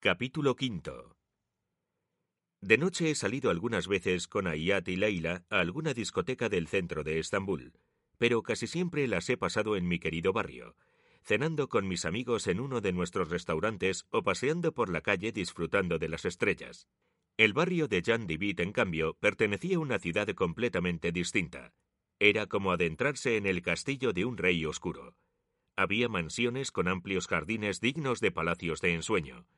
Capítulo 0.00 0.54
quinto. 0.54 1.16
De 2.60 2.78
noche 2.78 3.10
he 3.10 3.16
salido 3.16 3.50
algunas 3.50 3.88
veces 3.88 4.28
con 4.28 4.46
Ayat 4.46 4.86
y 4.86 4.94
Leila 4.94 5.44
a 5.50 5.58
alguna 5.58 5.92
discoteca 5.92 6.48
del 6.48 6.68
centro 6.68 7.02
de 7.02 7.18
Estambul, 7.18 7.72
pero 8.16 8.44
casi 8.44 8.68
siempre 8.68 9.08
las 9.08 9.28
he 9.28 9.36
pasado 9.36 9.74
en 9.74 9.88
mi 9.88 9.98
querido 9.98 10.32
barrio, 10.32 10.76
cenando 11.24 11.68
con 11.68 11.88
mis 11.88 12.04
amigos 12.04 12.46
en 12.46 12.60
uno 12.60 12.80
de 12.80 12.92
nuestros 12.92 13.28
restaurantes 13.28 14.06
o 14.10 14.22
paseando 14.22 14.72
por 14.72 14.88
la 14.88 15.00
calle 15.00 15.32
disfrutando 15.32 15.98
de 15.98 16.08
las 16.08 16.24
estrellas. 16.24 16.86
El 17.36 17.52
barrio 17.52 17.88
de 17.88 18.00
Jan 18.00 18.28
Divit, 18.28 18.60
en 18.60 18.70
cambio, 18.70 19.14
pertenecía 19.14 19.78
a 19.78 19.80
una 19.80 19.98
ciudad 19.98 20.28
completamente 20.28 21.10
distinta. 21.10 21.72
Era 22.20 22.46
como 22.46 22.70
adentrarse 22.70 23.36
en 23.36 23.46
el 23.46 23.62
castillo 23.62 24.12
de 24.12 24.26
un 24.26 24.36
rey 24.36 24.64
oscuro. 24.64 25.16
Había 25.74 26.08
mansiones 26.08 26.70
con 26.70 26.86
amplios 26.86 27.26
jardines 27.26 27.80
dignos 27.80 28.20
de 28.20 28.30
palacios 28.30 28.80
de 28.80 28.94
ensueño 28.94 29.48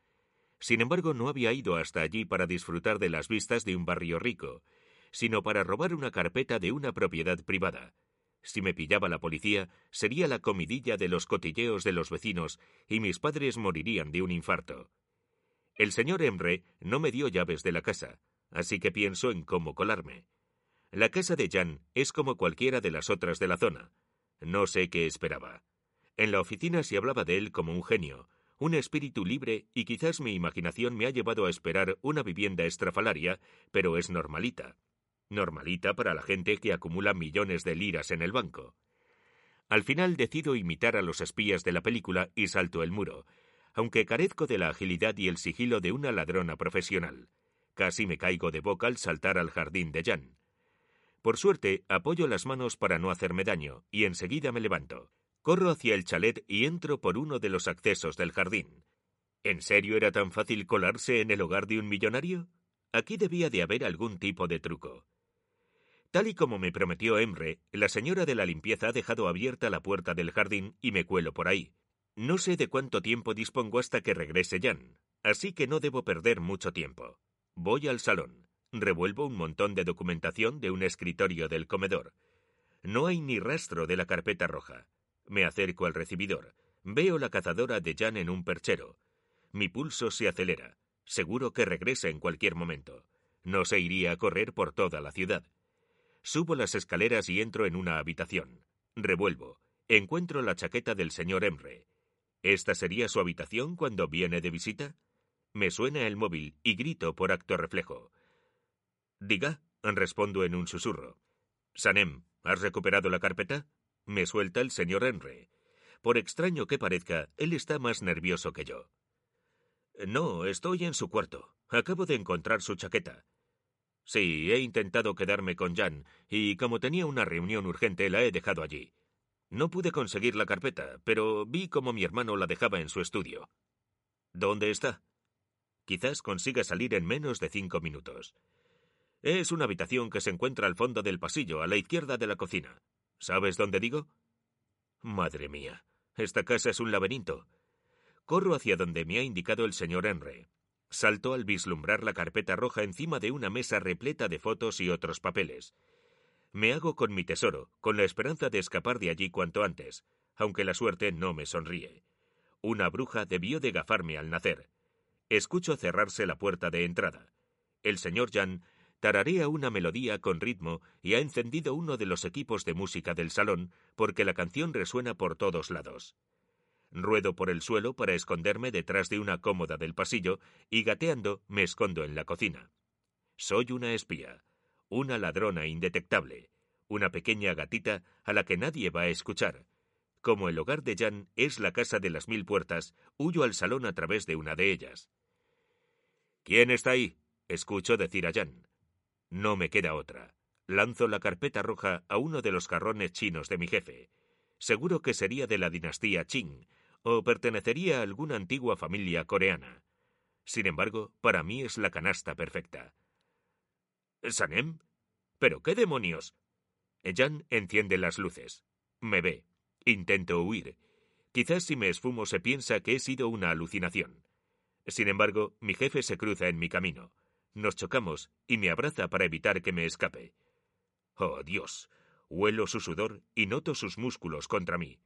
sin 0.61 0.83
embargo, 0.83 1.15
no 1.15 1.29
había 1.29 1.53
ido 1.53 1.77
hasta 1.77 2.03
allí 2.03 2.25
para 2.25 2.47
disfrutar 2.47 2.99
de 2.99 3.09
las 3.09 3.29
vistas 3.29 3.65
de 3.65 3.75
un 3.75 3.87
barrio 3.87 4.19
rico, 4.19 4.63
sino 5.11 5.43
para 5.43 5.65
robar 5.65 5.95
una 5.95 6.11
carpeta 6.11 6.59
de 6.59 6.71
una 6.71 6.93
propiedad 6.93 7.43
privada. 7.45 7.95
Si 8.43 8.63
me 8.63 8.75
pillaba 8.75 9.09
la 9.09 9.19
policía, 9.19 9.69
sería 9.91 10.29
la 10.29 10.39
comidilla 10.39 10.97
de 10.97 11.09
los 11.09 11.27
cotilleos 11.27 11.83
de 11.83 11.93
los 11.93 12.11
vecinos 12.11 12.59
y 12.89 13.01
mis 13.01 13.19
padres 13.19 13.57
morirían 13.57 14.13
de 14.13 14.23
un 14.23 14.31
infarto. 14.31 14.91
El 15.75 15.93
señor 15.93 16.23
Emre 16.23 16.65
no 16.79 17.01
me 17.01 17.11
dio 17.11 17.29
llaves 17.29 17.63
de 17.63 17.73
la 17.73 17.83
casa, 17.83 18.21
así 18.51 18.79
que 18.79 18.93
pienso 18.93 19.31
en 19.31 19.43
cómo 19.43 19.75
colarme. 19.75 20.27
La 20.91 21.09
casa 21.09 21.37
de 21.37 21.49
Jan 21.51 21.81
es 21.95 22.13
como 22.13 22.37
cualquiera 22.37 22.81
de 22.81 22.91
las 22.91 23.11
otras 23.11 23.39
de 23.39 23.49
la 23.49 23.57
zona. 23.57 23.93
No 24.41 24.67
sé 24.67 24.91
qué 24.91 25.07
esperaba. 25.07 25.63
En 26.17 26.33
la 26.33 26.41
oficina 26.41 26.83
se 26.83 26.97
hablaba 26.97 27.25
de 27.25 27.39
él 27.39 27.53
como 27.53 27.73
un 27.73 27.85
genio, 27.85 28.29
un 28.61 28.75
espíritu 28.75 29.25
libre 29.25 29.67
y 29.73 29.87
quizás 29.87 30.21
mi 30.21 30.35
imaginación 30.35 30.95
me 30.95 31.07
ha 31.07 31.11
llevado 31.11 31.47
a 31.47 31.51
esperar 31.51 31.97
una 32.03 32.23
vivienda 32.23 32.65
estrafalaria, 32.67 33.41
pero 33.71 33.97
es 33.97 34.11
normalita. 34.11 34.77
Normalita 35.31 35.95
para 35.95 36.13
la 36.13 36.21
gente 36.21 36.59
que 36.59 36.75
acumula 36.75 37.15
millones 37.15 37.65
de 37.65 37.75
liras 37.75 38.11
en 38.11 38.21
el 38.21 38.33
banco. 38.33 38.75
Al 39.71 39.83
final 39.83 40.17
decido 40.17 40.57
imitar 40.57 40.95
a 40.97 41.03
los 41.03 41.23
espías 41.23 41.65
de 41.65 41.73
la 41.73 41.81
película 41.81 42.31
y 42.35 42.49
salto 42.49 42.83
el 42.83 42.91
muro, 42.91 43.25
aunque 43.73 44.05
carezco 44.05 44.47
de 44.47 44.59
la 44.59 44.69
agilidad 44.69 45.17
y 45.17 45.29
el 45.29 45.39
sigilo 45.39 45.81
de 45.81 45.93
una 45.93 46.13
ladrona 46.13 46.57
profesional. 46.57 47.31
Casi 47.73 48.07
me 48.07 48.19
caigo 48.19 48.51
de 48.51 48.61
boca 48.61 48.89
al 48.89 48.99
saltar 48.99 49.39
al 49.39 49.51
jardín 49.51 49.91
de 49.91 50.03
Jan. 50.05 50.37
Por 51.23 51.39
suerte, 51.39 51.85
apoyo 51.89 52.27
las 52.27 52.45
manos 52.45 52.77
para 52.77 52.99
no 52.99 53.11
hacerme 53.11 53.45
daño, 53.45 53.85
y 53.91 54.05
enseguida 54.05 54.53
me 54.53 54.61
levanto. 54.61 55.11
Corro 55.43 55.71
hacia 55.71 55.95
el 55.95 56.05
chalet 56.05 56.45
y 56.47 56.67
entro 56.67 57.01
por 57.01 57.17
uno 57.17 57.39
de 57.39 57.49
los 57.49 57.67
accesos 57.67 58.17
del 58.17 58.33
jardín. 58.33 58.85
¿En 59.43 59.63
serio 59.63 59.97
era 59.97 60.13
tan 60.13 60.33
fácil 60.33 60.67
colarse 60.67 61.23
en 61.23 61.31
el 61.31 61.41
hogar 61.41 61.67
de 61.67 61.79
un 61.79 61.89
millonario? 61.89 62.49
Aquí 62.93 63.17
debía 63.17 63.49
de 63.49 63.63
haber 63.63 63.85
algún 63.85 64.19
tipo 64.19 64.47
de 64.47 64.61
truco. 64.61 65.07
Tal 66.11 66.27
y 66.27 66.35
como 66.35 66.59
me 66.59 66.73
prometió 66.73 67.19
Emre, 67.19 67.61
la 67.73 67.89
señora 67.89 68.27
de 68.27 68.35
la 68.35 68.45
limpieza 68.45 68.89
ha 68.89 68.93
dejado 68.93 69.29
abierta 69.29 69.71
la 69.71 69.81
puerta 69.81 70.13
del 70.13 70.33
jardín 70.33 70.77
y 70.81 70.91
me 70.91 71.05
cuelo 71.05 71.33
por 71.33 71.49
ahí. 71.49 71.73
No 72.17 72.37
sé 72.37 72.57
de 72.57 72.69
cuánto 72.69 73.01
tiempo 73.01 73.33
dispongo 73.33 73.79
hasta 73.79 74.01
que 74.01 74.13
regrese 74.13 74.59
Jan, 74.61 74.99
así 75.23 75.53
que 75.53 75.69
no 75.69 75.81
debo 75.81 76.05
perder 76.05 76.41
mucho 76.41 76.73
tiempo. 76.73 77.19
Voy 77.55 77.89
al 77.89 78.01
salón. 78.01 78.49
Revuelvo 78.73 79.27
un 79.27 79.37
montón 79.37 79.75
de 79.75 79.85
documentación 79.85 80.61
de 80.61 80.71
un 80.71 80.83
escritorio 80.83 81.49
del 81.49 81.67
comedor. 81.67 82.13
No 82.83 83.07
hay 83.07 83.21
ni 83.21 83.39
rastro 83.39 83.87
de 83.87 83.97
la 83.97 84.07
carpeta 84.07 84.47
roja. 84.47 84.87
Me 85.31 85.45
acerco 85.45 85.87
al 85.87 85.95
recibidor. 85.95 86.57
Veo 86.83 87.17
la 87.17 87.31
cazadora 87.31 87.79
de 87.79 87.95
Jan 87.97 88.17
en 88.17 88.29
un 88.29 88.43
perchero. 88.43 88.99
Mi 89.53 89.69
pulso 89.69 90.11
se 90.11 90.27
acelera. 90.27 90.77
Seguro 91.05 91.53
que 91.53 91.65
regresa 91.65 92.09
en 92.09 92.19
cualquier 92.19 92.57
momento. 92.57 93.07
No 93.45 93.65
se 93.65 93.79
iría 93.79 94.11
a 94.11 94.17
correr 94.17 94.53
por 94.53 94.73
toda 94.73 95.01
la 95.01 95.13
ciudad. 95.13 95.45
Subo 96.25 96.57
las 96.57 96.75
escaleras 96.75 97.29
y 97.29 97.41
entro 97.41 97.65
en 97.65 97.77
una 97.77 97.99
habitación. 97.99 98.65
Revuelvo. 98.97 99.61
Encuentro 99.87 100.43
la 100.43 100.57
chaqueta 100.57 100.97
del 100.97 101.13
señor 101.13 101.45
Emre. 101.45 101.87
¿Esta 102.43 102.75
sería 102.75 103.09
su 103.09 103.21
habitación 103.21 103.77
cuando 103.77 104.09
viene 104.09 104.41
de 104.41 104.51
visita? 104.51 104.97
Me 105.53 105.71
suena 105.71 106.09
el 106.09 106.17
móvil 106.17 106.57
y 106.65 106.75
grito 106.75 107.15
por 107.15 107.31
acto 107.31 107.57
reflejo. 107.57 108.11
Diga, 109.21 109.63
respondo 109.85 110.43
en 110.43 110.57
un 110.57 110.67
susurro. 110.67 111.21
Sanem, 111.75 112.25
¿has 112.43 112.61
recuperado 112.63 113.11
la 113.11 113.21
carpeta? 113.21 113.69
Me 114.11 114.27
suelta 114.27 114.61
el 114.61 114.73
señor 114.73 115.05
Henry. 115.05 115.51
Por 116.03 116.19
extraño 116.19 116.67
que 116.67 116.81
parezca, 116.81 117.29
él 117.37 117.53
está 117.53 117.79
más 117.79 118.03
nervioso 118.03 118.53
que 118.53 118.65
yo. 118.65 118.91
No, 120.05 120.47
estoy 120.47 120.85
en 120.85 120.95
su 120.95 121.09
cuarto. 121.09 121.55
Acabo 121.69 122.07
de 122.07 122.17
encontrar 122.17 122.61
su 122.61 122.75
chaqueta. 122.75 123.25
Sí, 124.03 124.51
he 124.51 124.59
intentado 124.59 125.15
quedarme 125.15 125.55
con 125.55 125.77
Jan, 125.77 126.07
y 126.29 126.57
como 126.57 126.81
tenía 126.81 127.07
una 127.07 127.25
reunión 127.25 127.67
urgente, 127.67 128.11
la 128.11 128.25
he 128.25 128.33
dejado 128.33 128.65
allí. 128.65 128.93
No 129.49 129.71
pude 129.71 129.93
conseguir 129.93 130.35
la 130.35 130.45
carpeta, 130.45 131.01
pero 131.05 131.47
vi 131.47 131.69
como 131.69 131.93
mi 131.93 132.03
hermano 132.03 132.37
la 132.37 132.49
dejaba 132.49 132.81
en 132.81 132.89
su 132.89 133.01
estudio. 133.01 133.49
¿Dónde 134.33 134.73
está? 134.73 135.05
Quizás 135.85 136.21
consiga 136.21 136.65
salir 136.65 136.95
en 136.95 137.07
menos 137.07 137.39
de 137.39 137.49
cinco 137.49 137.81
minutos. 137.81 138.35
Es 139.23 139.53
una 139.53 139.67
habitación 139.67 140.11
que 140.11 140.21
se 140.21 140.31
encuentra 140.31 140.67
al 140.67 140.75
fondo 140.75 141.01
del 141.05 141.21
pasillo, 141.21 141.63
a 141.63 141.69
la 141.69 141.77
izquierda 141.77 142.17
de 142.17 142.27
la 142.27 142.35
cocina. 142.35 142.83
¿Sabes 143.21 143.59
dónde 143.59 143.81
digo? 143.81 144.09
Madre 145.03 145.49
mía, 145.51 145.85
esta 146.17 146.43
casa 146.43 146.71
es 146.71 146.81
un 146.81 146.91
laberinto. 146.91 147.47
Corro 148.25 148.55
hacia 148.55 148.77
donde 148.77 149.05
me 149.05 149.19
ha 149.19 149.23
indicado 149.23 149.67
el 149.67 149.75
señor 149.75 150.07
Henry. 150.07 150.49
Salto 150.89 151.35
al 151.35 151.45
vislumbrar 151.45 152.03
la 152.03 152.15
carpeta 152.15 152.57
roja 152.57 152.83
encima 152.83 153.21
de 153.21 153.31
una 153.31 153.51
mesa 153.51 153.79
repleta 153.79 154.29
de 154.29 154.39
fotos 154.39 154.81
y 154.81 154.89
otros 154.89 155.21
papeles. 155.21 155.75
Me 156.53 156.73
hago 156.73 156.97
con 156.97 157.15
mi 157.15 157.23
tesoro, 157.23 157.71
con 157.81 157.97
la 157.97 158.05
esperanza 158.05 158.49
de 158.49 158.59
escapar 158.59 158.99
de 158.99 159.11
allí 159.11 159.31
cuanto 159.31 159.63
antes, 159.63 160.05
aunque 160.35 160.65
la 160.65 160.75
suerte 160.75 161.13
no 161.13 161.35
me 161.35 161.45
sonríe. 161.45 162.05
Una 162.63 162.89
bruja 162.89 163.27
debió 163.27 163.61
de 163.61 163.71
gafarme 163.71 164.17
al 164.17 164.31
nacer. 164.31 164.71
Escucho 165.29 165.77
cerrarse 165.77 166.27
la 166.27 166.37
puerta 166.37 166.71
de 166.71 166.85
entrada. 166.85 167.33
El 167.83 167.99
señor 167.99 168.31
Jan 168.33 168.65
tararea 169.01 169.49
una 169.49 169.71
melodía 169.71 170.19
con 170.21 170.41
ritmo 170.41 170.81
y 171.03 171.15
ha 171.15 171.19
encendido 171.19 171.75
uno 171.75 171.97
de 171.97 172.07
los 172.07 172.25
equipos 172.25 172.65
de 172.65 172.75
música 172.75 173.15
del 173.15 173.31
salón 173.31 173.73
porque 173.97 174.25
la 174.25 174.35
canción 174.35 174.73
resuena 174.73 175.15
por 175.15 175.37
todos 175.37 175.71
lados. 175.71 176.15
Ruedo 176.93 177.35
por 177.35 177.51
el 177.51 177.63
suelo 177.63 177.95
para 177.95 178.15
esconderme 178.15 178.71
detrás 178.71 179.09
de 179.09 179.19
una 179.19 179.39
cómoda 179.39 179.77
del 179.77 179.95
pasillo 179.95 180.39
y 180.69 180.83
gateando 180.83 181.43
me 181.49 181.63
escondo 181.63 182.05
en 182.05 182.15
la 182.15 182.25
cocina. 182.25 182.71
Soy 183.37 183.73
una 183.73 183.95
espía, 183.95 184.45
una 184.89 185.17
ladrona 185.17 185.67
indetectable, 185.67 186.51
una 186.89 187.11
pequeña 187.11 187.55
gatita 187.55 188.03
a 188.25 188.33
la 188.33 188.45
que 188.45 188.57
nadie 188.57 188.91
va 188.91 189.03
a 189.03 189.09
escuchar. 189.09 189.67
Como 190.21 190.49
el 190.49 190.59
hogar 190.59 190.83
de 190.83 190.97
Jan 190.97 191.29
es 191.37 191.59
la 191.59 191.73
casa 191.73 192.01
de 192.01 192.11
las 192.11 192.29
mil 192.29 192.45
puertas, 192.45 192.95
huyo 193.17 193.45
al 193.45 193.55
salón 193.55 193.87
a 193.87 193.95
través 193.95 194.27
de 194.27 194.37
una 194.37 194.55
de 194.55 194.73
ellas. 194.73 195.09
¿Quién 196.43 196.71
está 196.71 196.91
ahí? 196.91 197.17
escucho 197.49 197.97
decir 197.97 198.27
a 198.27 198.33
Jan. 198.33 198.70
No 199.31 199.57
me 199.57 199.71
queda 199.71 199.95
otra. 199.95 200.35
Lanzo 200.67 201.09
la 201.09 201.21
carpeta 201.21 201.63
roja 201.63 202.05
a 202.09 202.17
uno 202.19 202.43
de 202.43 202.53
los 202.53 202.69
carrones 202.69 203.13
chinos 203.13 203.49
de 203.49 203.59
mi 203.59 203.67
jefe. 203.67 204.11
Seguro 204.59 205.01
que 205.03 205.15
sería 205.15 205.47
de 205.47 205.59
la 205.59 205.71
dinastía 205.71 206.25
Qing, 206.25 206.67
o 207.03 207.23
pertenecería 207.23 208.01
a 208.01 208.03
alguna 208.03 208.37
antigua 208.37 208.77
familia 208.77 209.25
coreana. 209.25 209.83
Sin 210.45 210.67
embargo, 210.67 211.13
para 211.21 211.43
mí 211.43 211.63
es 211.63 211.79
la 211.79 211.91
canasta 211.91 212.35
perfecta. 212.35 212.93
¿Sanem? 214.29 214.79
¿Pero 215.39 215.63
qué 215.63 215.75
demonios? 215.75 216.35
Jan 217.03 217.47
enciende 217.51 217.97
las 217.97 218.19
luces. 218.19 218.65
Me 219.01 219.23
ve. 219.23 219.45
Intento 219.85 220.43
huir. 220.43 220.77
Quizás 221.33 221.65
si 221.65 221.77
me 221.77 221.89
esfumo 221.89 222.27
se 222.27 222.41
piensa 222.41 222.81
que 222.81 222.97
he 222.97 222.99
sido 222.99 223.29
una 223.29 223.51
alucinación. 223.51 224.25
Sin 224.87 225.09
embargo, 225.09 225.57
mi 225.61 225.75
jefe 225.75 226.03
se 226.03 226.19
cruza 226.19 226.49
en 226.49 226.59
mi 226.59 226.69
camino. 226.69 227.13
Nos 227.55 227.77
chocamos 227.77 228.31
y 228.47 228.59
me 228.59 228.71
abraza 228.71 229.09
para 229.09 229.25
evitar 229.25 229.63
que 229.63 229.73
me 229.73 229.85
escape. 229.85 230.33
Oh, 231.17 231.43
Dios. 231.43 231.91
Huelo 232.29 232.67
su 232.67 232.81
sudor 232.81 233.23
y 233.35 233.47
noto 233.47 233.75
sus 233.75 233.99
músculos 233.99 234.47
contra 234.47 234.79
mí. 234.79 235.01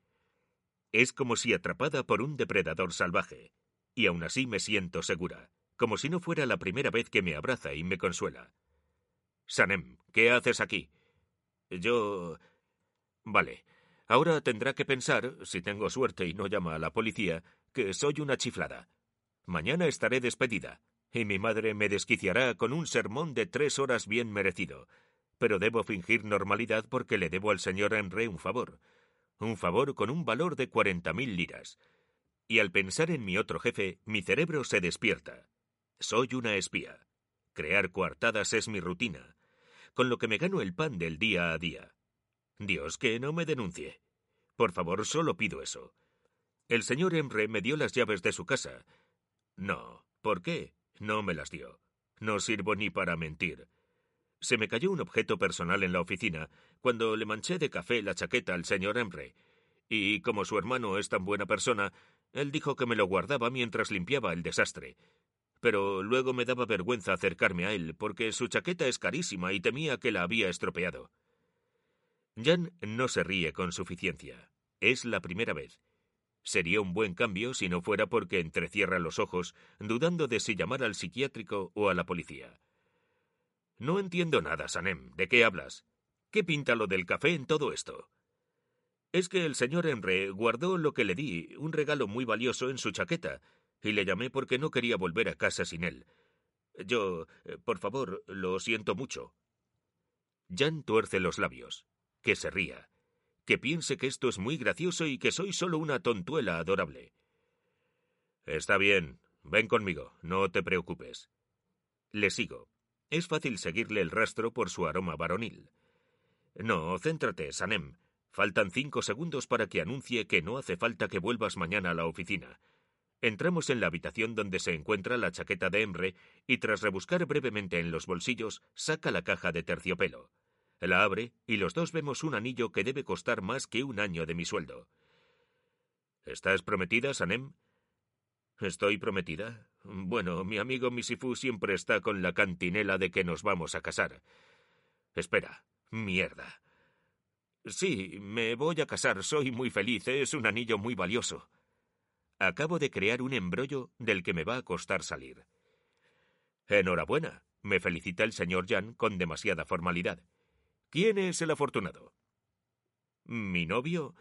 Es 0.92 1.12
como 1.12 1.36
si 1.36 1.54
atrapada 1.54 2.04
por 2.04 2.20
un 2.20 2.36
depredador 2.36 2.92
salvaje. 2.92 3.52
Y 3.94 4.06
aún 4.06 4.22
así 4.22 4.46
me 4.46 4.60
siento 4.60 5.02
segura, 5.02 5.50
como 5.76 5.96
si 5.96 6.08
no 6.08 6.20
fuera 6.20 6.46
la 6.46 6.58
primera 6.58 6.90
vez 6.90 7.08
que 7.08 7.22
me 7.22 7.34
abraza 7.34 7.74
y 7.74 7.82
me 7.82 7.98
consuela. 7.98 8.52
Sanem, 9.46 9.98
¿qué 10.12 10.30
haces 10.30 10.60
aquí? 10.60 10.90
Yo... 11.70 12.38
Vale. 13.24 13.64
Ahora 14.06 14.40
tendrá 14.42 14.74
que 14.74 14.84
pensar, 14.84 15.34
si 15.44 15.62
tengo 15.62 15.88
suerte 15.88 16.26
y 16.26 16.34
no 16.34 16.46
llama 16.46 16.74
a 16.74 16.78
la 16.78 16.92
policía, 16.92 17.42
que 17.72 17.94
soy 17.94 18.20
una 18.20 18.36
chiflada. 18.36 18.88
Mañana 19.46 19.86
estaré 19.86 20.20
despedida, 20.20 20.80
y 21.14 21.24
mi 21.24 21.38
madre 21.38 21.74
me 21.74 21.88
desquiciará 21.88 22.56
con 22.56 22.72
un 22.72 22.88
sermón 22.88 23.34
de 23.34 23.46
tres 23.46 23.78
horas 23.78 24.08
bien 24.08 24.32
merecido. 24.32 24.88
Pero 25.38 25.60
debo 25.60 25.84
fingir 25.84 26.24
normalidad 26.24 26.86
porque 26.88 27.18
le 27.18 27.30
debo 27.30 27.52
al 27.52 27.60
señor 27.60 27.94
Henry 27.94 28.26
un 28.26 28.38
favor. 28.38 28.80
Un 29.38 29.56
favor 29.56 29.94
con 29.94 30.10
un 30.10 30.24
valor 30.24 30.56
de 30.56 30.68
cuarenta 30.68 31.12
mil 31.12 31.36
liras. 31.36 31.78
Y 32.48 32.58
al 32.58 32.72
pensar 32.72 33.12
en 33.12 33.24
mi 33.24 33.38
otro 33.38 33.60
jefe, 33.60 34.00
mi 34.04 34.22
cerebro 34.22 34.64
se 34.64 34.80
despierta. 34.80 35.48
Soy 36.00 36.28
una 36.34 36.56
espía. 36.56 37.06
Crear 37.52 37.92
coartadas 37.92 38.52
es 38.52 38.66
mi 38.66 38.80
rutina, 38.80 39.36
con 39.94 40.08
lo 40.08 40.18
que 40.18 40.26
me 40.26 40.38
gano 40.38 40.60
el 40.60 40.74
pan 40.74 40.98
del 40.98 41.18
día 41.18 41.52
a 41.52 41.58
día. 41.58 41.94
Dios, 42.58 42.98
que 42.98 43.20
no 43.20 43.32
me 43.32 43.46
denuncie. 43.46 44.00
Por 44.56 44.72
favor, 44.72 45.06
solo 45.06 45.36
pido 45.36 45.62
eso. 45.62 45.94
El 46.68 46.82
señor 46.82 47.14
Emre 47.14 47.46
me 47.46 47.60
dio 47.60 47.76
las 47.76 47.92
llaves 47.92 48.20
de 48.22 48.32
su 48.32 48.44
casa. 48.44 48.84
No, 49.56 50.04
¿por 50.20 50.42
qué? 50.42 50.74
No 50.98 51.22
me 51.22 51.34
las 51.34 51.50
dio. 51.50 51.80
No 52.20 52.40
sirvo 52.40 52.74
ni 52.74 52.90
para 52.90 53.16
mentir. 53.16 53.68
Se 54.40 54.58
me 54.58 54.68
cayó 54.68 54.90
un 54.90 55.00
objeto 55.00 55.38
personal 55.38 55.82
en 55.82 55.92
la 55.92 56.00
oficina 56.00 56.50
cuando 56.80 57.16
le 57.16 57.24
manché 57.24 57.58
de 57.58 57.70
café 57.70 58.02
la 58.02 58.14
chaqueta 58.14 58.54
al 58.54 58.64
señor 58.64 58.98
Emre. 58.98 59.34
Y 59.88 60.20
como 60.20 60.44
su 60.44 60.58
hermano 60.58 60.98
es 60.98 61.08
tan 61.08 61.24
buena 61.24 61.46
persona, 61.46 61.92
él 62.32 62.50
dijo 62.50 62.76
que 62.76 62.86
me 62.86 62.96
lo 62.96 63.06
guardaba 63.06 63.50
mientras 63.50 63.90
limpiaba 63.90 64.32
el 64.32 64.42
desastre. 64.42 64.96
Pero 65.60 66.02
luego 66.02 66.34
me 66.34 66.44
daba 66.44 66.66
vergüenza 66.66 67.12
acercarme 67.12 67.64
a 67.64 67.72
él, 67.72 67.94
porque 67.94 68.32
su 68.32 68.48
chaqueta 68.48 68.86
es 68.86 68.98
carísima 68.98 69.52
y 69.52 69.60
temía 69.60 69.98
que 69.98 70.12
la 70.12 70.22
había 70.22 70.48
estropeado. 70.48 71.10
Jan 72.36 72.72
no 72.80 73.08
se 73.08 73.22
ríe 73.22 73.52
con 73.52 73.72
suficiencia. 73.72 74.50
Es 74.80 75.04
la 75.04 75.20
primera 75.20 75.54
vez. 75.54 75.80
Sería 76.44 76.82
un 76.82 76.92
buen 76.92 77.14
cambio 77.14 77.54
si 77.54 77.70
no 77.70 77.80
fuera 77.80 78.06
porque 78.06 78.38
entrecierra 78.38 78.98
los 78.98 79.18
ojos, 79.18 79.54
dudando 79.80 80.28
de 80.28 80.40
si 80.40 80.54
llamar 80.54 80.84
al 80.84 80.94
psiquiátrico 80.94 81.72
o 81.74 81.88
a 81.88 81.94
la 81.94 82.04
policía. 82.04 82.60
No 83.78 83.98
entiendo 83.98 84.42
nada, 84.42 84.68
Sanem. 84.68 85.10
¿De 85.16 85.26
qué 85.26 85.44
hablas? 85.44 85.86
¿Qué 86.30 86.44
pinta 86.44 86.74
lo 86.74 86.86
del 86.86 87.06
café 87.06 87.34
en 87.34 87.46
todo 87.46 87.72
esto? 87.72 88.10
Es 89.10 89.30
que 89.30 89.46
el 89.46 89.54
señor 89.54 89.86
Henry 89.86 90.28
guardó 90.28 90.76
lo 90.76 90.92
que 90.92 91.04
le 91.04 91.14
di, 91.14 91.54
un 91.56 91.72
regalo 91.72 92.06
muy 92.06 92.26
valioso, 92.26 92.68
en 92.68 92.78
su 92.78 92.90
chaqueta, 92.90 93.40
y 93.82 93.92
le 93.92 94.04
llamé 94.04 94.28
porque 94.28 94.58
no 94.58 94.70
quería 94.70 94.96
volver 94.96 95.30
a 95.30 95.36
casa 95.36 95.64
sin 95.64 95.82
él. 95.82 96.06
Yo, 96.84 97.26
eh, 97.44 97.56
por 97.64 97.78
favor, 97.78 98.22
lo 98.26 98.60
siento 98.60 98.94
mucho. 98.94 99.34
Jan 100.54 100.82
tuerce 100.82 101.20
los 101.20 101.38
labios. 101.38 101.86
Que 102.20 102.36
se 102.36 102.50
ría 102.50 102.88
que 103.44 103.58
piense 103.58 103.96
que 103.96 104.06
esto 104.06 104.28
es 104.28 104.38
muy 104.38 104.56
gracioso 104.56 105.06
y 105.06 105.18
que 105.18 105.32
soy 105.32 105.52
solo 105.52 105.78
una 105.78 106.00
tontuela 106.00 106.58
adorable. 106.58 107.12
Está 108.46 108.78
bien, 108.78 109.20
ven 109.42 109.68
conmigo, 109.68 110.14
no 110.22 110.50
te 110.50 110.62
preocupes. 110.62 111.30
Le 112.12 112.30
sigo. 112.30 112.68
Es 113.10 113.26
fácil 113.26 113.58
seguirle 113.58 114.00
el 114.00 114.10
rastro 114.10 114.52
por 114.52 114.70
su 114.70 114.86
aroma 114.86 115.16
varonil. 115.16 115.70
No, 116.54 116.98
céntrate, 116.98 117.52
Sanem. 117.52 117.96
Faltan 118.30 118.70
cinco 118.70 119.02
segundos 119.02 119.46
para 119.46 119.68
que 119.68 119.80
anuncie 119.80 120.26
que 120.26 120.42
no 120.42 120.58
hace 120.58 120.76
falta 120.76 121.08
que 121.08 121.20
vuelvas 121.20 121.56
mañana 121.56 121.90
a 121.90 121.94
la 121.94 122.06
oficina. 122.06 122.60
Entramos 123.20 123.70
en 123.70 123.80
la 123.80 123.86
habitación 123.86 124.34
donde 124.34 124.58
se 124.58 124.74
encuentra 124.74 125.16
la 125.16 125.30
chaqueta 125.30 125.70
de 125.70 125.82
Emre 125.82 126.14
y 126.46 126.58
tras 126.58 126.82
rebuscar 126.82 127.24
brevemente 127.26 127.78
en 127.78 127.90
los 127.90 128.06
bolsillos, 128.06 128.60
saca 128.74 129.10
la 129.10 129.22
caja 129.22 129.52
de 129.52 129.62
terciopelo. 129.62 130.30
La 130.80 131.02
abre 131.02 131.32
y 131.46 131.56
los 131.56 131.74
dos 131.74 131.92
vemos 131.92 132.22
un 132.24 132.34
anillo 132.34 132.72
que 132.72 132.84
debe 132.84 133.04
costar 133.04 133.42
más 133.42 133.66
que 133.66 133.84
un 133.84 134.00
año 134.00 134.26
de 134.26 134.34
mi 134.34 134.44
sueldo. 134.44 134.88
¿Estás 136.24 136.62
prometida, 136.62 137.14
Sanem? 137.14 137.52
¿Estoy 138.60 138.98
prometida? 138.98 139.68
Bueno, 139.82 140.44
mi 140.44 140.58
amigo 140.58 140.90
Misifu 140.90 141.36
siempre 141.36 141.74
está 141.74 142.00
con 142.00 142.22
la 142.22 142.32
cantinela 142.32 142.98
de 142.98 143.10
que 143.10 143.24
nos 143.24 143.42
vamos 143.42 143.74
a 143.74 143.80
casar. 143.80 144.22
Espera, 145.14 145.64
mierda. 145.90 146.62
Sí, 147.66 148.18
me 148.20 148.54
voy 148.54 148.80
a 148.80 148.86
casar, 148.86 149.22
soy 149.24 149.50
muy 149.50 149.70
feliz, 149.70 150.06
es 150.08 150.34
un 150.34 150.46
anillo 150.46 150.78
muy 150.78 150.94
valioso. 150.94 151.48
Acabo 152.38 152.78
de 152.78 152.90
crear 152.90 153.22
un 153.22 153.32
embrollo 153.32 153.90
del 153.98 154.22
que 154.22 154.34
me 154.34 154.44
va 154.44 154.56
a 154.56 154.62
costar 154.62 155.02
salir. 155.02 155.46
Enhorabuena, 156.68 157.44
me 157.62 157.80
felicita 157.80 158.24
el 158.24 158.32
señor 158.32 158.66
Jan 158.68 158.94
con 158.94 159.18
demasiada 159.18 159.64
formalidad. 159.64 160.20
¿Quién 160.94 161.18
es 161.18 161.42
el 161.42 161.50
afortunado? 161.50 162.14
¿Mi 163.24 163.66
novio? 163.66 164.14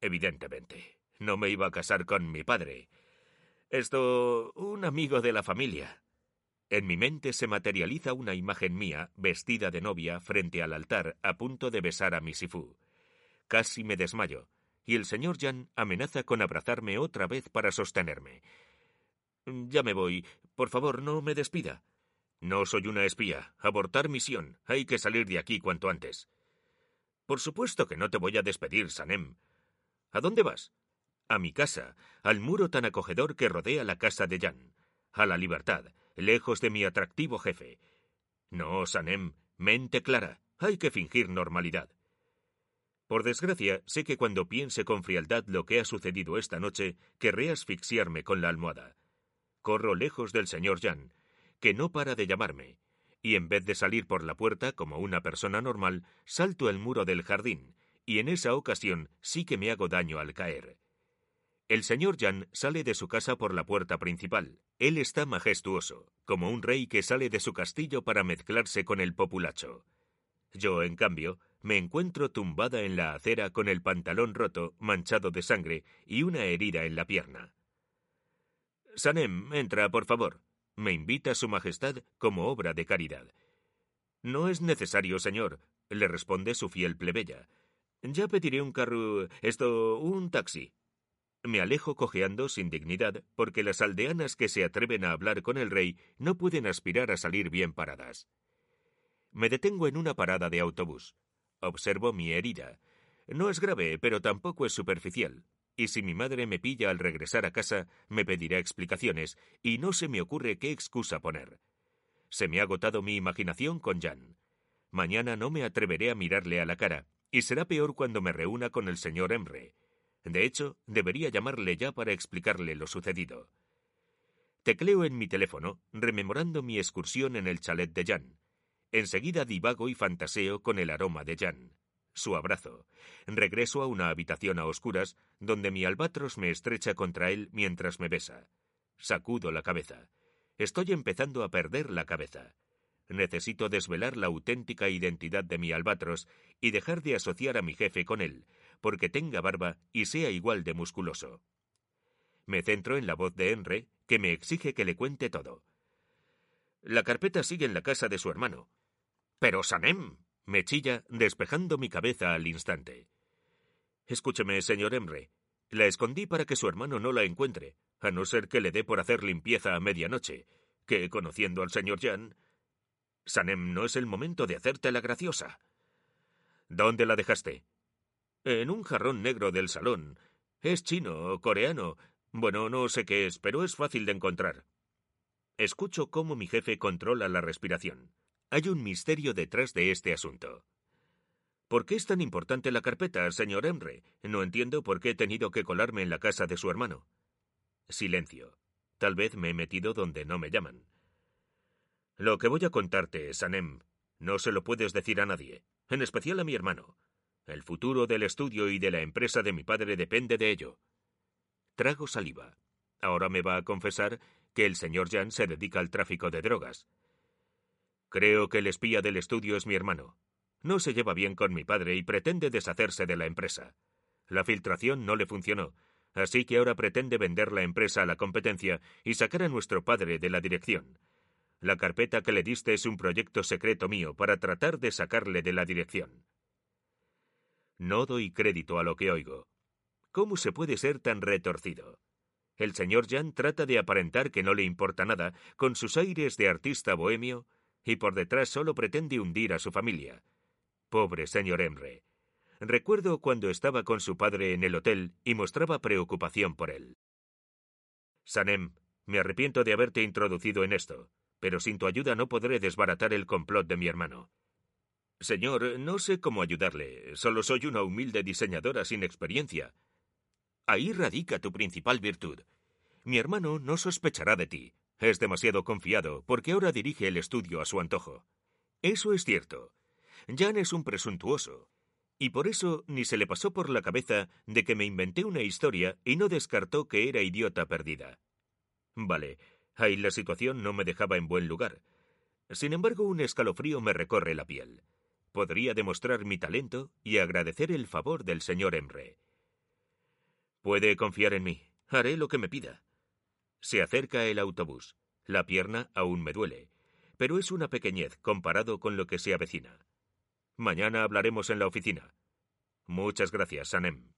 Evidentemente. 0.00 0.98
No 1.20 1.36
me 1.36 1.48
iba 1.48 1.68
a 1.68 1.70
casar 1.70 2.06
con 2.06 2.32
mi 2.32 2.42
padre. 2.42 2.88
Esto, 3.70 4.50
un 4.56 4.84
amigo 4.84 5.20
de 5.20 5.32
la 5.32 5.44
familia. 5.44 6.02
En 6.70 6.88
mi 6.88 6.96
mente 6.96 7.32
se 7.32 7.46
materializa 7.46 8.14
una 8.14 8.34
imagen 8.34 8.74
mía, 8.74 9.12
vestida 9.14 9.70
de 9.70 9.80
novia, 9.80 10.20
frente 10.20 10.60
al 10.60 10.72
altar, 10.72 11.16
a 11.22 11.36
punto 11.36 11.70
de 11.70 11.82
besar 11.82 12.16
a 12.16 12.20
mi 12.20 12.34
Sifu. 12.34 12.76
Casi 13.46 13.84
me 13.84 13.96
desmayo, 13.96 14.48
y 14.84 14.96
el 14.96 15.04
señor 15.04 15.38
Jan 15.38 15.70
amenaza 15.76 16.24
con 16.24 16.42
abrazarme 16.42 16.98
otra 16.98 17.28
vez 17.28 17.48
para 17.48 17.70
sostenerme. 17.70 18.42
Ya 19.46 19.84
me 19.84 19.92
voy. 19.92 20.26
Por 20.56 20.68
favor, 20.68 21.00
no 21.00 21.22
me 21.22 21.36
despida. 21.36 21.84
No 22.40 22.66
soy 22.66 22.86
una 22.86 23.04
espía. 23.04 23.54
Abortar 23.58 24.08
misión. 24.08 24.58
Hay 24.66 24.84
que 24.84 24.98
salir 24.98 25.26
de 25.26 25.38
aquí 25.38 25.58
cuanto 25.58 25.90
antes. 25.90 26.28
Por 27.26 27.40
supuesto 27.40 27.86
que 27.86 27.96
no 27.96 28.10
te 28.10 28.18
voy 28.18 28.36
a 28.36 28.42
despedir, 28.42 28.90
Sanem. 28.90 29.36
¿A 30.12 30.20
dónde 30.20 30.42
vas? 30.42 30.72
A 31.28 31.38
mi 31.38 31.52
casa, 31.52 31.94
al 32.22 32.40
muro 32.40 32.70
tan 32.70 32.86
acogedor 32.86 33.36
que 33.36 33.48
rodea 33.48 33.84
la 33.84 33.96
casa 33.96 34.26
de 34.26 34.38
Jan. 34.38 34.72
A 35.12 35.26
la 35.26 35.36
libertad, 35.36 35.84
lejos 36.16 36.60
de 36.60 36.70
mi 36.70 36.84
atractivo 36.84 37.38
jefe. 37.38 37.78
No, 38.50 38.86
Sanem, 38.86 39.34
mente 39.58 40.02
clara. 40.02 40.40
Hay 40.58 40.78
que 40.78 40.90
fingir 40.90 41.28
normalidad. 41.28 41.90
Por 43.06 43.24
desgracia, 43.24 43.82
sé 43.86 44.04
que 44.04 44.16
cuando 44.16 44.48
piense 44.48 44.84
con 44.84 45.02
frialdad 45.02 45.44
lo 45.46 45.66
que 45.66 45.80
ha 45.80 45.84
sucedido 45.84 46.38
esta 46.38 46.60
noche, 46.60 46.96
querré 47.18 47.50
asfixiarme 47.50 48.22
con 48.22 48.40
la 48.40 48.48
almohada. 48.48 48.96
Corro 49.62 49.94
lejos 49.94 50.32
del 50.32 50.46
señor 50.46 50.80
Jan, 50.80 51.12
que 51.60 51.74
no 51.74 51.90
para 51.90 52.14
de 52.14 52.26
llamarme, 52.26 52.78
y 53.22 53.34
en 53.34 53.48
vez 53.48 53.64
de 53.64 53.74
salir 53.74 54.06
por 54.06 54.22
la 54.24 54.34
puerta 54.34 54.72
como 54.72 54.98
una 54.98 55.20
persona 55.20 55.60
normal, 55.60 56.04
salto 56.24 56.70
el 56.70 56.78
muro 56.78 57.04
del 57.04 57.22
jardín, 57.22 57.74
y 58.06 58.20
en 58.20 58.28
esa 58.28 58.54
ocasión 58.54 59.10
sí 59.20 59.44
que 59.44 59.58
me 59.58 59.70
hago 59.70 59.88
daño 59.88 60.18
al 60.18 60.34
caer. 60.34 60.78
El 61.68 61.84
señor 61.84 62.16
Jan 62.18 62.48
sale 62.52 62.82
de 62.82 62.94
su 62.94 63.08
casa 63.08 63.36
por 63.36 63.52
la 63.52 63.64
puerta 63.64 63.98
principal. 63.98 64.58
Él 64.78 64.96
está 64.96 65.26
majestuoso, 65.26 66.10
como 66.24 66.50
un 66.50 66.62
rey 66.62 66.86
que 66.86 67.02
sale 67.02 67.28
de 67.28 67.40
su 67.40 67.52
castillo 67.52 68.02
para 68.02 68.24
mezclarse 68.24 68.86
con 68.86 69.00
el 69.00 69.14
populacho. 69.14 69.84
Yo, 70.54 70.82
en 70.82 70.96
cambio, 70.96 71.38
me 71.60 71.76
encuentro 71.76 72.30
tumbada 72.30 72.80
en 72.80 72.96
la 72.96 73.12
acera 73.12 73.50
con 73.50 73.68
el 73.68 73.82
pantalón 73.82 74.34
roto, 74.34 74.74
manchado 74.78 75.30
de 75.30 75.42
sangre 75.42 75.84
y 76.06 76.22
una 76.22 76.44
herida 76.44 76.84
en 76.84 76.96
la 76.96 77.04
pierna. 77.04 77.52
Sanem, 78.96 79.52
entra, 79.52 79.90
por 79.90 80.06
favor. 80.06 80.40
Me 80.78 80.92
invita 80.92 81.34
Su 81.34 81.48
Majestad 81.48 82.04
como 82.18 82.46
obra 82.46 82.72
de 82.72 82.86
caridad. 82.86 83.26
No 84.22 84.48
es 84.48 84.60
necesario, 84.60 85.18
señor, 85.18 85.58
le 85.88 86.06
responde 86.06 86.54
su 86.54 86.68
fiel 86.68 86.96
plebeya. 86.96 87.48
Ya 88.00 88.28
pediré 88.28 88.62
un 88.62 88.70
carro. 88.70 89.26
esto. 89.42 89.98
un 89.98 90.30
taxi. 90.30 90.72
Me 91.42 91.60
alejo 91.60 91.96
cojeando 91.96 92.48
sin 92.48 92.70
dignidad, 92.70 93.24
porque 93.34 93.64
las 93.64 93.80
aldeanas 93.80 94.36
que 94.36 94.48
se 94.48 94.62
atreven 94.62 95.04
a 95.04 95.10
hablar 95.10 95.42
con 95.42 95.58
el 95.58 95.72
rey 95.72 95.98
no 96.16 96.36
pueden 96.36 96.64
aspirar 96.68 97.10
a 97.10 97.16
salir 97.16 97.50
bien 97.50 97.72
paradas. 97.72 98.28
Me 99.32 99.48
detengo 99.48 99.88
en 99.88 99.96
una 99.96 100.14
parada 100.14 100.48
de 100.48 100.60
autobús. 100.60 101.16
Observo 101.58 102.12
mi 102.12 102.30
herida. 102.30 102.78
No 103.26 103.50
es 103.50 103.58
grave, 103.58 103.98
pero 103.98 104.20
tampoco 104.20 104.64
es 104.64 104.74
superficial 104.74 105.44
y 105.78 105.86
si 105.86 106.02
mi 106.02 106.12
madre 106.12 106.48
me 106.48 106.58
pilla 106.58 106.90
al 106.90 106.98
regresar 106.98 107.46
a 107.46 107.52
casa, 107.52 107.86
me 108.08 108.24
pedirá 108.24 108.58
explicaciones, 108.58 109.38
y 109.62 109.78
no 109.78 109.92
se 109.92 110.08
me 110.08 110.20
ocurre 110.20 110.58
qué 110.58 110.72
excusa 110.72 111.20
poner. 111.20 111.60
Se 112.30 112.48
me 112.48 112.58
ha 112.58 112.64
agotado 112.64 113.00
mi 113.00 113.14
imaginación 113.14 113.78
con 113.78 114.00
Jan. 114.00 114.36
Mañana 114.90 115.36
no 115.36 115.50
me 115.50 115.62
atreveré 115.62 116.10
a 116.10 116.16
mirarle 116.16 116.60
a 116.60 116.66
la 116.66 116.76
cara, 116.76 117.06
y 117.30 117.42
será 117.42 117.64
peor 117.64 117.94
cuando 117.94 118.20
me 118.20 118.32
reúna 118.32 118.70
con 118.70 118.88
el 118.88 118.96
señor 118.96 119.32
Emre. 119.32 119.72
De 120.24 120.44
hecho, 120.44 120.76
debería 120.86 121.28
llamarle 121.28 121.76
ya 121.76 121.92
para 121.92 122.12
explicarle 122.12 122.74
lo 122.74 122.88
sucedido. 122.88 123.48
Tecleo 124.64 125.04
en 125.04 125.16
mi 125.16 125.28
teléfono, 125.28 125.80
rememorando 125.92 126.60
mi 126.60 126.78
excursión 126.78 127.36
en 127.36 127.46
el 127.46 127.60
chalet 127.60 127.92
de 127.92 128.04
Jan. 128.04 128.38
Enseguida 128.90 129.44
divago 129.44 129.88
y 129.88 129.94
fantaseo 129.94 130.60
con 130.60 130.80
el 130.80 130.90
aroma 130.90 131.22
de 131.22 131.36
Jan 131.36 131.78
su 132.14 132.36
abrazo. 132.36 132.86
Regreso 133.26 133.82
a 133.82 133.86
una 133.86 134.08
habitación 134.08 134.58
a 134.58 134.66
oscuras, 134.66 135.16
donde 135.40 135.70
mi 135.70 135.84
albatros 135.84 136.38
me 136.38 136.50
estrecha 136.50 136.94
contra 136.94 137.30
él 137.30 137.48
mientras 137.52 138.00
me 138.00 138.08
besa. 138.08 138.48
Sacudo 138.98 139.52
la 139.52 139.62
cabeza. 139.62 140.08
Estoy 140.58 140.92
empezando 140.92 141.44
a 141.44 141.50
perder 141.50 141.90
la 141.90 142.04
cabeza. 142.04 142.54
Necesito 143.08 143.68
desvelar 143.68 144.16
la 144.16 144.26
auténtica 144.26 144.88
identidad 144.88 145.44
de 145.44 145.58
mi 145.58 145.72
albatros 145.72 146.28
y 146.60 146.72
dejar 146.72 147.02
de 147.02 147.14
asociar 147.14 147.56
a 147.56 147.62
mi 147.62 147.74
jefe 147.74 148.04
con 148.04 148.20
él, 148.20 148.44
porque 148.80 149.08
tenga 149.08 149.40
barba 149.40 149.78
y 149.92 150.06
sea 150.06 150.30
igual 150.30 150.64
de 150.64 150.74
musculoso. 150.74 151.40
Me 152.44 152.62
centro 152.62 152.96
en 152.96 153.06
la 153.06 153.14
voz 153.14 153.34
de 153.34 153.52
Henry, 153.52 153.88
que 154.06 154.18
me 154.18 154.32
exige 154.32 154.74
que 154.74 154.84
le 154.84 154.96
cuente 154.96 155.30
todo. 155.30 155.62
La 156.82 157.02
carpeta 157.02 157.42
sigue 157.42 157.66
en 157.66 157.74
la 157.74 157.82
casa 157.82 158.08
de 158.08 158.18
su 158.18 158.30
hermano. 158.30 158.68
Pero 159.38 159.62
Sanem, 159.62 160.16
me 160.48 160.64
chilla, 160.64 161.04
despejando 161.10 161.76
mi 161.76 161.90
cabeza 161.90 162.32
al 162.32 162.46
instante. 162.46 163.06
Escúcheme, 164.06 164.62
señor 164.62 164.94
Emre. 164.94 165.30
La 165.68 165.84
escondí 165.84 166.26
para 166.26 166.46
que 166.46 166.56
su 166.56 166.66
hermano 166.66 166.98
no 166.98 167.12
la 167.12 167.24
encuentre, 167.24 167.76
a 168.00 168.10
no 168.10 168.24
ser 168.24 168.48
que 168.48 168.62
le 168.62 168.72
dé 168.72 168.82
por 168.82 168.98
hacer 168.98 169.22
limpieza 169.22 169.74
a 169.74 169.80
medianoche, 169.80 170.46
que, 170.86 171.10
conociendo 171.10 171.62
al 171.62 171.70
señor 171.70 172.00
Jan... 172.00 172.34
Sanem, 173.26 173.74
no 173.74 173.84
es 173.84 173.96
el 173.96 174.06
momento 174.06 174.46
de 174.46 174.56
hacerte 174.56 174.90
la 174.90 175.02
graciosa. 175.02 175.60
¿Dónde 176.70 177.04
la 177.04 177.14
dejaste? 177.14 177.62
En 178.44 178.70
un 178.70 178.84
jarrón 178.84 179.20
negro 179.20 179.52
del 179.52 179.68
salón. 179.68 180.18
Es 180.62 180.82
chino 180.82 181.30
o 181.30 181.42
coreano. 181.42 181.98
Bueno, 182.32 182.70
no 182.70 182.88
sé 182.88 183.04
qué 183.04 183.26
es, 183.26 183.38
pero 183.38 183.64
es 183.64 183.76
fácil 183.76 184.06
de 184.06 184.12
encontrar. 184.12 184.64
Escucho 185.58 186.06
cómo 186.06 186.36
mi 186.36 186.46
jefe 186.46 186.78
controla 186.78 187.28
la 187.28 187.42
respiración. 187.42 188.14
Hay 188.50 188.68
un 188.68 188.82
misterio 188.82 189.34
detrás 189.34 189.74
de 189.74 189.90
este 189.90 190.12
asunto. 190.12 190.64
¿Por 191.68 191.84
qué 191.84 191.96
es 191.96 192.06
tan 192.06 192.22
importante 192.22 192.72
la 192.72 192.80
carpeta, 192.80 193.30
señor 193.30 193.66
Emre? 193.66 194.02
No 194.22 194.42
entiendo 194.42 194.82
por 194.82 195.00
qué 195.00 195.10
he 195.10 195.14
tenido 195.14 195.50
que 195.50 195.64
colarme 195.64 196.00
en 196.00 196.08
la 196.08 196.18
casa 196.18 196.46
de 196.46 196.56
su 196.56 196.70
hermano. 196.70 197.06
Silencio. 197.90 198.56
Tal 198.96 199.14
vez 199.14 199.36
me 199.36 199.50
he 199.50 199.54
metido 199.54 199.92
donde 199.92 200.24
no 200.24 200.38
me 200.38 200.50
llaman. 200.50 200.86
Lo 202.16 202.38
que 202.38 202.48
voy 202.48 202.64
a 202.64 202.70
contarte, 202.70 203.34
Sanem, 203.34 203.80
no 204.18 204.38
se 204.38 204.50
lo 204.50 204.64
puedes 204.64 204.94
decir 204.94 205.20
a 205.20 205.26
nadie, 205.26 205.62
en 205.90 206.00
especial 206.00 206.40
a 206.40 206.44
mi 206.44 206.54
hermano. 206.54 206.96
El 207.46 207.62
futuro 207.62 208.06
del 208.06 208.22
estudio 208.22 208.70
y 208.70 208.78
de 208.78 208.90
la 208.90 209.02
empresa 209.02 209.42
de 209.42 209.52
mi 209.52 209.62
padre 209.62 209.96
depende 209.96 210.38
de 210.38 210.50
ello. 210.50 210.78
Trago 211.76 212.06
saliva. 212.06 212.56
Ahora 213.00 213.28
me 213.28 213.42
va 213.42 213.56
a 213.56 213.62
confesar 213.62 214.20
que 214.54 214.64
el 214.64 214.74
señor 214.74 215.10
Jan 215.10 215.30
se 215.30 215.46
dedica 215.46 215.80
al 215.80 215.90
tráfico 215.90 216.30
de 216.30 216.42
drogas. 216.42 216.86
Creo 218.08 218.48
que 218.48 218.58
el 218.58 218.66
espía 218.66 219.02
del 219.02 219.16
estudio 219.16 219.56
es 219.56 219.66
mi 219.66 219.74
hermano. 219.74 220.16
No 220.62 220.80
se 220.80 220.94
lleva 220.94 221.14
bien 221.14 221.34
con 221.34 221.52
mi 221.52 221.64
padre 221.64 221.94
y 221.94 222.02
pretende 222.02 222.50
deshacerse 222.50 223.06
de 223.06 223.16
la 223.16 223.26
empresa. 223.26 223.74
La 224.28 224.44
filtración 224.44 225.06
no 225.06 225.16
le 225.16 225.26
funcionó, 225.26 225.74
así 226.14 226.44
que 226.44 226.58
ahora 226.58 226.74
pretende 226.74 227.18
vender 227.18 227.52
la 227.52 227.62
empresa 227.62 228.02
a 228.02 228.06
la 228.06 228.16
competencia 228.16 228.80
y 229.04 229.14
sacar 229.14 229.42
a 229.42 229.48
nuestro 229.48 229.84
padre 229.84 230.18
de 230.18 230.30
la 230.30 230.40
dirección. 230.40 230.98
La 231.60 231.76
carpeta 231.76 232.22
que 232.22 232.32
le 232.32 232.42
diste 232.42 232.74
es 232.74 232.86
un 232.86 232.96
proyecto 232.96 233.42
secreto 233.42 233.88
mío 233.88 234.14
para 234.14 234.36
tratar 234.36 234.78
de 234.78 234.92
sacarle 234.92 235.42
de 235.42 235.52
la 235.52 235.64
dirección. 235.64 236.24
No 237.78 238.06
doy 238.06 238.32
crédito 238.32 238.78
a 238.78 238.84
lo 238.84 238.96
que 238.96 239.10
oigo. 239.10 239.48
¿Cómo 240.12 240.36
se 240.36 240.52
puede 240.52 240.76
ser 240.76 240.98
tan 240.98 241.20
retorcido? 241.20 241.98
El 242.56 242.74
señor 242.74 243.06
Jan 243.08 243.32
trata 243.32 243.66
de 243.66 243.78
aparentar 243.78 244.30
que 244.30 244.42
no 244.42 244.52
le 244.54 244.64
importa 244.64 245.04
nada, 245.04 245.32
con 245.56 245.76
sus 245.76 245.96
aires 245.96 246.36
de 246.36 246.48
artista 246.48 246.94
bohemio, 246.94 247.46
y 247.88 247.96
por 247.96 248.14
detrás 248.14 248.50
solo 248.50 248.74
pretende 248.74 249.18
hundir 249.18 249.52
a 249.54 249.58
su 249.58 249.72
familia. 249.72 250.22
Pobre 250.90 251.26
señor 251.26 251.62
Emre. 251.62 252.04
Recuerdo 252.60 253.20
cuando 253.20 253.50
estaba 253.50 253.82
con 253.82 254.00
su 254.00 254.16
padre 254.16 254.52
en 254.52 254.62
el 254.62 254.74
hotel 254.74 255.14
y 255.24 255.34
mostraba 255.34 255.80
preocupación 255.80 256.54
por 256.54 256.70
él. 256.70 256.98
Sanem, 258.24 258.74
me 259.06 259.20
arrepiento 259.20 259.64
de 259.64 259.72
haberte 259.72 260.02
introducido 260.02 260.64
en 260.64 260.74
esto, 260.74 261.08
pero 261.40 261.60
sin 261.60 261.78
tu 261.78 261.86
ayuda 261.86 262.14
no 262.14 262.28
podré 262.28 262.60
desbaratar 262.60 263.14
el 263.14 263.24
complot 263.24 263.66
de 263.66 263.76
mi 263.78 263.86
hermano. 263.86 264.30
Señor, 265.20 265.78
no 265.78 265.98
sé 265.98 266.20
cómo 266.20 266.42
ayudarle. 266.42 267.16
Solo 267.16 267.42
soy 267.42 267.66
una 267.66 267.82
humilde 267.82 268.22
diseñadora 268.22 268.84
sin 268.84 269.02
experiencia. 269.02 269.74
Ahí 270.66 270.92
radica 270.92 271.38
tu 271.38 271.52
principal 271.52 272.00
virtud. 272.00 272.40
Mi 273.04 273.16
hermano 273.16 273.58
no 273.58 273.78
sospechará 273.78 274.36
de 274.36 274.46
ti. 274.46 274.74
Es 274.98 275.18
demasiado 275.18 275.64
confiado, 275.64 276.24
porque 276.26 276.52
ahora 276.52 276.72
dirige 276.72 277.06
el 277.06 277.16
estudio 277.16 277.60
a 277.60 277.64
su 277.64 277.80
antojo. 277.80 278.24
Eso 278.82 279.12
es 279.12 279.24
cierto. 279.24 279.72
Jan 280.26 280.56
es 280.56 280.72
un 280.72 280.84
presuntuoso. 280.84 281.68
Y 282.18 282.30
por 282.30 282.48
eso 282.48 282.84
ni 282.88 283.04
se 283.04 283.16
le 283.16 283.26
pasó 283.26 283.52
por 283.52 283.70
la 283.70 283.80
cabeza 283.80 284.28
de 284.46 284.64
que 284.64 284.74
me 284.74 284.84
inventé 284.84 285.24
una 285.24 285.42
historia 285.42 285.96
y 286.04 286.16
no 286.16 286.28
descartó 286.28 286.88
que 286.88 287.08
era 287.08 287.22
idiota 287.22 287.66
perdida. 287.66 288.18
Vale, 288.96 289.38
ahí 289.76 289.96
la 289.96 290.10
situación 290.10 290.62
no 290.64 290.72
me 290.72 290.84
dejaba 290.84 291.16
en 291.16 291.28
buen 291.28 291.46
lugar. 291.46 291.80
Sin 292.50 292.72
embargo, 292.72 293.04
un 293.04 293.20
escalofrío 293.20 293.80
me 293.80 293.92
recorre 293.92 294.34
la 294.34 294.44
piel. 294.44 294.82
Podría 295.30 295.74
demostrar 295.74 296.24
mi 296.24 296.38
talento 296.38 296.90
y 297.04 297.18
agradecer 297.18 297.70
el 297.70 297.86
favor 297.86 298.24
del 298.24 298.42
señor 298.42 298.74
Emre. 298.74 299.16
Puede 300.62 300.96
confiar 300.96 301.34
en 301.34 301.44
mí. 301.44 301.62
Haré 301.86 302.16
lo 302.16 302.26
que 302.26 302.38
me 302.38 302.48
pida. 302.48 302.82
Se 303.60 303.82
acerca 303.82 304.24
el 304.24 304.38
autobús. 304.38 304.96
La 305.24 305.44
pierna 305.44 305.90
aún 305.94 306.22
me 306.22 306.32
duele, 306.32 306.70
pero 307.16 307.38
es 307.38 307.50
una 307.50 307.68
pequeñez 307.68 308.16
comparado 308.18 308.80
con 308.80 308.96
lo 308.96 309.06
que 309.06 309.18
se 309.18 309.34
avecina. 309.34 309.86
Mañana 310.56 311.02
hablaremos 311.02 311.50
en 311.50 311.58
la 311.58 311.66
oficina. 311.66 312.14
Muchas 312.86 313.30
gracias, 313.30 313.68
Sanem. 313.68 314.17